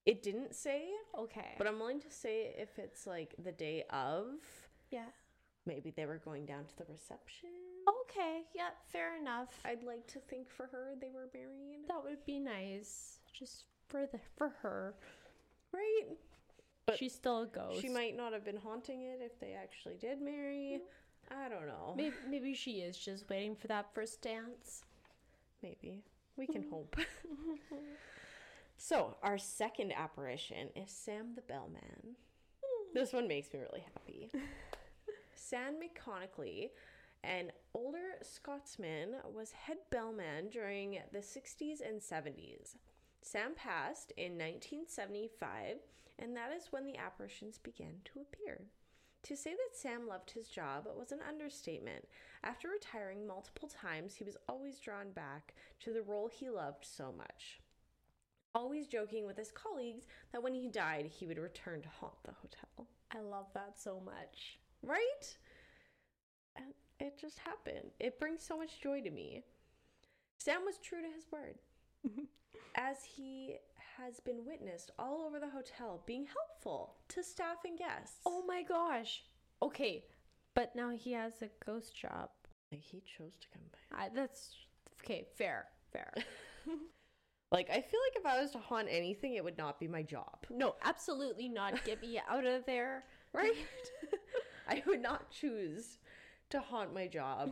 [0.05, 1.55] It didn't say, Okay.
[1.57, 4.25] but I'm willing to say if it's like the day of,
[4.91, 5.05] yeah.
[5.65, 7.49] maybe they were going down to the reception.
[8.01, 8.41] Okay.
[8.53, 8.69] Yeah.
[8.91, 9.49] Fair enough.
[9.65, 11.87] I'd like to think for her they were married.
[11.87, 14.95] that would be nice, just for the for her.
[15.73, 16.03] Right?
[16.85, 17.79] But She's still a ghost.
[17.81, 20.81] She might not have been haunting it if they actually did marry.
[21.31, 21.93] I don't know.
[21.95, 24.83] Maybe, maybe she is just waiting for that first dance.
[25.61, 26.03] Maybe.
[26.35, 26.97] We can hope.
[28.77, 32.15] so, our second apparition is Sam the Bellman.
[32.61, 32.93] Hmm.
[32.93, 34.29] This one makes me really happy.
[35.35, 36.69] Sam McConnachly,
[37.23, 42.75] an older Scotsman, was head bellman during the 60s and 70s.
[43.21, 45.77] Sam passed in 1975,
[46.19, 48.61] and that is when the apparitions began to appear.
[49.23, 52.05] To say that Sam loved his job was an understatement.
[52.43, 57.13] After retiring multiple times, he was always drawn back to the role he loved so
[57.17, 57.61] much.
[58.55, 62.33] Always joking with his colleagues that when he died, he would return to haunt the
[62.33, 62.87] hotel.
[63.11, 64.59] I love that so much.
[64.83, 65.37] Right?
[66.55, 66.67] And
[66.99, 67.91] it just happened.
[67.99, 69.43] It brings so much joy to me.
[70.37, 71.55] Sam was true to his word,
[72.75, 73.55] as he
[73.97, 78.19] has been witnessed all over the hotel being helpful to staff and guests.
[78.25, 79.23] Oh my gosh.
[79.61, 80.05] Okay,
[80.53, 82.29] but now he has a ghost job.
[82.71, 84.03] Like, he chose to come by.
[84.03, 84.55] I, that's
[85.01, 85.25] okay.
[85.37, 86.13] Fair, fair.
[87.53, 90.01] Like, I feel like if I was to haunt anything, it would not be my
[90.01, 90.39] job.
[90.49, 91.85] no, absolutely not.
[91.85, 93.05] Get me out of there.
[93.35, 93.55] Right?
[94.69, 95.97] I would not choose
[96.51, 97.51] to haunt my job.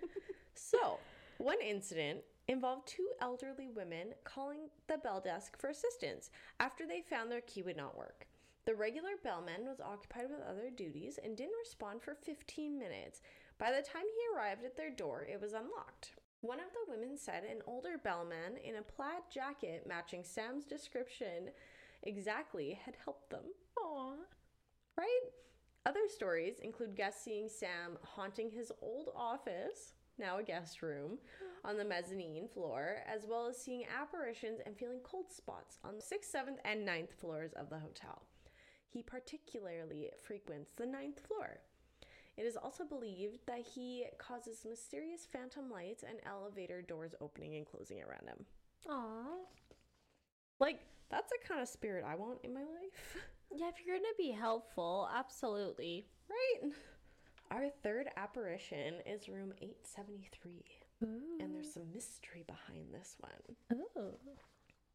[0.54, 0.98] so,
[1.38, 6.28] one incident involved two elderly women calling the bell desk for assistance
[6.60, 8.26] after they found their key would not work.
[8.66, 13.22] The regular bellman was occupied with other duties and didn't respond for 15 minutes.
[13.56, 16.12] By the time he arrived at their door, it was unlocked.
[16.44, 21.48] One of the women said an older bellman in a plaid jacket matching Sam's description
[22.02, 23.44] exactly had helped them
[23.80, 24.16] Aw.
[24.98, 25.20] right?
[25.86, 31.16] Other stories include guests seeing Sam haunting his old office, now a guest room,
[31.64, 36.02] on the mezzanine floor, as well as seeing apparitions and feeling cold spots on the
[36.02, 38.22] 6th, 7th, and 9th floors of the hotel.
[38.90, 41.60] He particularly frequents the ninth floor.
[42.36, 47.66] It is also believed that he causes mysterious phantom lights and elevator doors opening and
[47.66, 48.44] closing around him.
[48.88, 49.24] Aw.
[50.58, 50.80] Like,
[51.10, 53.16] that's the kind of spirit I want in my life.
[53.56, 56.06] Yeah, if you're gonna be helpful, absolutely.
[56.28, 56.72] Right?
[57.52, 60.64] Our third apparition is room 873.
[61.40, 63.78] And there's some mystery behind this one.
[63.96, 64.14] Oh.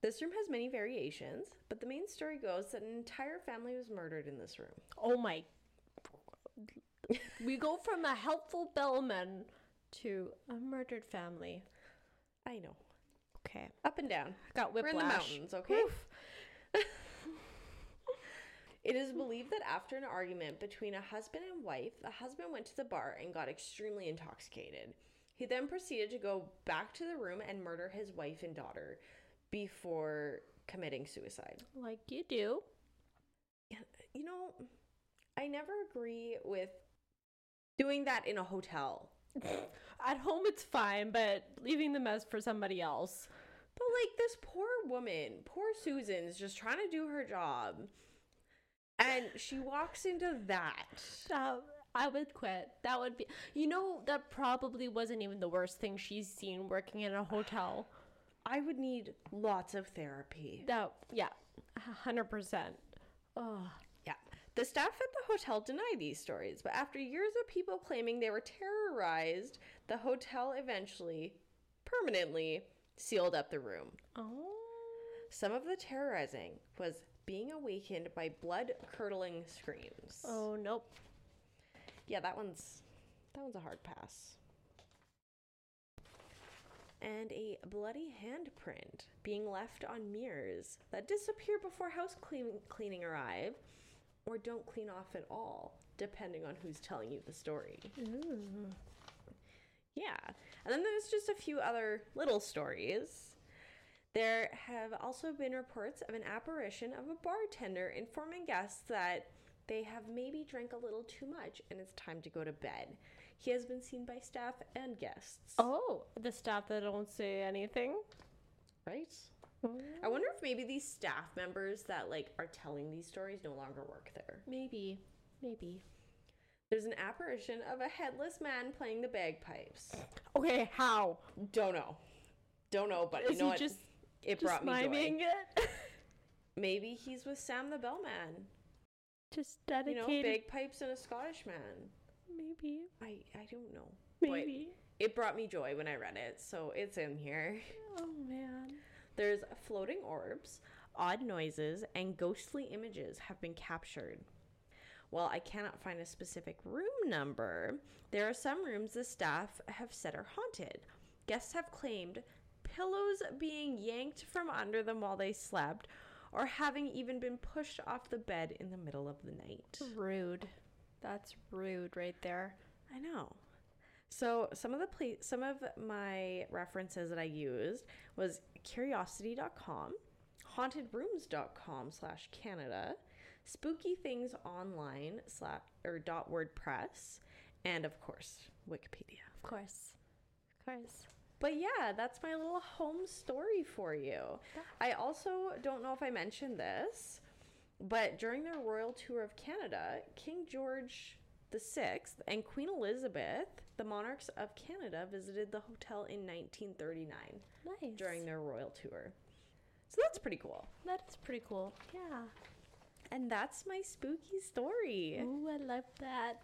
[0.02, 3.90] This room has many variations, but the main story goes that an entire family was
[3.90, 4.68] murdered in this room.
[4.98, 5.44] Oh my.
[7.46, 9.46] We go from a helpful bellman
[10.04, 11.64] to a murdered family.
[12.46, 12.76] I know.
[13.48, 13.70] Okay.
[13.86, 14.36] Up and down.
[14.56, 15.84] Got We're in the mountains, okay?
[18.84, 22.66] it is believed that after an argument between a husband and wife, the husband went
[22.68, 24.94] to the bar and got extremely intoxicated.
[25.36, 29.00] He then proceeded to go back to the room and murder his wife and daughter
[29.52, 31.64] before committing suicide.
[31.82, 32.62] Like you do.
[34.14, 34.52] You know,
[35.38, 36.70] I never agree with
[37.80, 39.10] doing that in a hotel.
[40.06, 43.28] At home, it's fine, but leaving the mess for somebody else.
[43.76, 47.76] But like this poor woman, poor Susan's just trying to do her job.
[49.00, 51.02] And she walks into that.
[51.34, 51.58] Uh,
[51.96, 52.70] I would quit.
[52.84, 53.26] That would be.
[53.54, 57.88] You know, that probably wasn't even the worst thing she's seen working in a hotel.
[58.46, 60.66] I would need lots of therapy.
[60.68, 61.30] That, yeah,
[62.04, 62.76] hundred percent.
[63.38, 63.68] Oh.
[64.60, 68.30] The staff at the hotel deny these stories, but after years of people claiming they
[68.30, 69.58] were terrorized,
[69.88, 71.32] the hotel eventually,
[71.86, 72.66] permanently,
[72.98, 73.88] sealed up the room.
[74.18, 74.48] oh.
[75.30, 76.96] Some of the terrorizing was
[77.26, 80.26] being awakened by blood curdling screams.
[80.28, 80.92] Oh nope.
[82.08, 82.82] Yeah, that one's
[83.34, 84.36] that one's a hard pass.
[87.02, 93.54] And a bloody handprint being left on mirrors that disappear before house clean- cleaning arrive
[94.30, 97.80] or don't clean off at all, depending on who's telling you the story.
[99.96, 100.16] Yeah.
[100.66, 103.36] And then there's just a few other little stories.
[104.14, 109.28] There have also been reports of an apparition of a bartender informing guests that
[109.68, 112.88] they have maybe drank a little too much and it's time to go to bed.
[113.38, 115.54] He has been seen by staff and guests.
[115.58, 117.96] Oh, the staff that don't say anything.
[118.88, 119.14] right?
[120.04, 120.36] I wonder oh.
[120.36, 124.40] if maybe these staff members that like are telling these stories no longer work there.
[124.48, 125.00] Maybe,
[125.42, 125.82] maybe.
[126.72, 129.92] There's an apparition of a headless man playing the bagpipes.
[130.36, 131.18] Okay, how?
[131.52, 131.98] Don't know.
[132.72, 133.60] Don't know, but Is you know he what?
[133.60, 133.80] just
[134.22, 135.26] it just brought me miming joy.
[135.64, 135.70] it?
[136.58, 138.46] Maybe he's with Sam the Bellman.
[139.34, 140.44] just You know, dedicated.
[140.52, 141.56] bagpipes and a Scottish man.
[142.36, 143.88] maybe, I I don't know.
[144.22, 144.70] But maybe.
[145.00, 147.56] it brought me joy when I read it, so it's in here.
[148.00, 148.74] Oh man.
[149.20, 150.62] There's floating orbs,
[150.96, 154.20] odd noises, and ghostly images have been captured.
[155.10, 157.76] While I cannot find a specific room number,
[158.12, 160.80] there are some rooms the staff have said are haunted.
[161.28, 162.24] Guests have claimed
[162.64, 165.90] pillows being yanked from under them while they slept,
[166.32, 169.80] or having even been pushed off the bed in the middle of the night.
[169.98, 170.48] Rude.
[171.02, 172.56] That's rude right there.
[172.96, 173.36] I know.
[174.10, 177.86] So some of the pla- some of my references that I used
[178.16, 179.94] was curiosity.com,
[180.58, 182.96] hauntedrooms.com slash Canada,
[183.46, 187.20] spooky things online slash or dot WordPress,
[187.66, 189.22] and of course Wikipedia.
[189.36, 189.94] Of course.
[190.60, 191.08] Of course.
[191.40, 194.40] But yeah, that's my little home story for you.
[194.82, 197.22] I also don't know if I mentioned this,
[197.88, 201.18] but during their royal tour of Canada, King George
[201.52, 203.48] the Sixth and Queen Elizabeth,
[203.78, 207.08] the monarchs of Canada, visited the hotel in 1939
[207.66, 207.92] Nice.
[207.98, 209.12] during their royal tour.
[209.88, 210.68] So that's pretty cool.
[210.86, 211.74] That is pretty cool.
[211.94, 212.22] Yeah.
[213.12, 215.20] And that's my spooky story.
[215.22, 216.36] Ooh, I love that.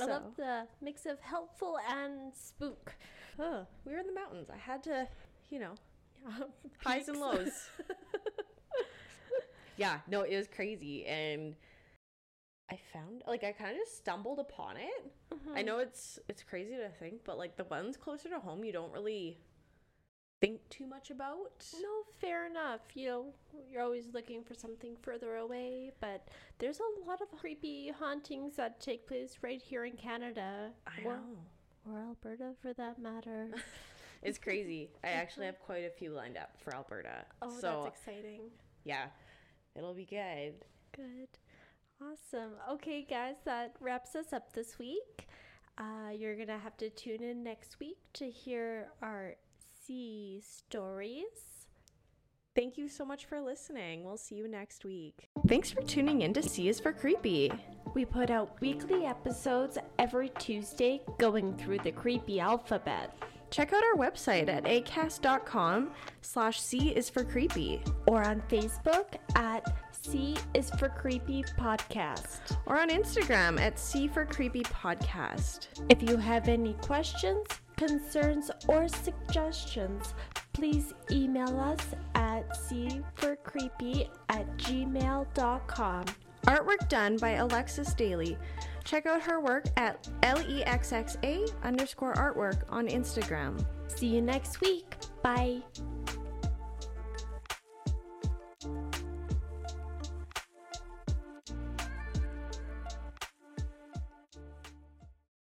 [0.00, 2.96] I love the mix of helpful and spook.
[3.38, 4.48] Ugh, we were in the mountains.
[4.52, 5.06] I had to,
[5.50, 5.74] you know,
[6.26, 6.46] Yeah.
[6.78, 7.68] highs and lows.
[9.76, 11.06] yeah, no, it was crazy.
[11.06, 11.54] And
[12.70, 15.12] I found like I kind of just stumbled upon it.
[15.54, 15.66] I Mhm.
[15.66, 18.92] know it's it's crazy to think, but like the ones closer to home you don't
[18.92, 19.38] really
[20.40, 21.66] think too much about.
[21.80, 22.80] No, fair enough.
[22.94, 23.34] You know,
[23.70, 28.80] you're always looking for something further away, but there's a lot of creepy hauntings that
[28.80, 30.72] take place right here in Canada.
[30.86, 31.38] I or, know.
[31.92, 33.50] or Alberta for that matter.
[34.22, 34.88] It's crazy.
[35.02, 37.26] I actually have quite a few lined up for Alberta.
[37.42, 38.50] Oh, so that's exciting.
[38.82, 39.08] yeah,
[39.76, 40.54] it'll be good.
[40.96, 41.28] Good.
[42.12, 42.52] Awesome.
[42.70, 45.28] Okay, guys, that wraps us up this week.
[45.78, 49.34] Uh, you're going to have to tune in next week to hear our
[49.86, 51.64] sea stories.
[52.54, 54.04] Thank you so much for listening.
[54.04, 55.28] We'll see you next week.
[55.48, 57.52] Thanks for tuning in to C is for Creepy.
[57.94, 63.16] We put out weekly episodes every Tuesday going through the creepy alphabet.
[63.50, 65.92] Check out our website at acast.com
[66.22, 67.82] slash C is for creepy.
[68.06, 69.72] Or on Facebook at
[70.04, 72.56] C is for Creepy Podcast.
[72.66, 75.68] Or on Instagram at C for Creepy Podcast.
[75.88, 77.46] If you have any questions,
[77.76, 80.14] concerns, or suggestions,
[80.52, 86.04] please email us at C for Creepy at gmail.com.
[86.46, 88.36] Artwork done by Alexis Daly.
[88.84, 93.64] Check out her work at LEXXA underscore artwork on Instagram.
[93.86, 94.96] See you next week.
[95.22, 95.62] Bye.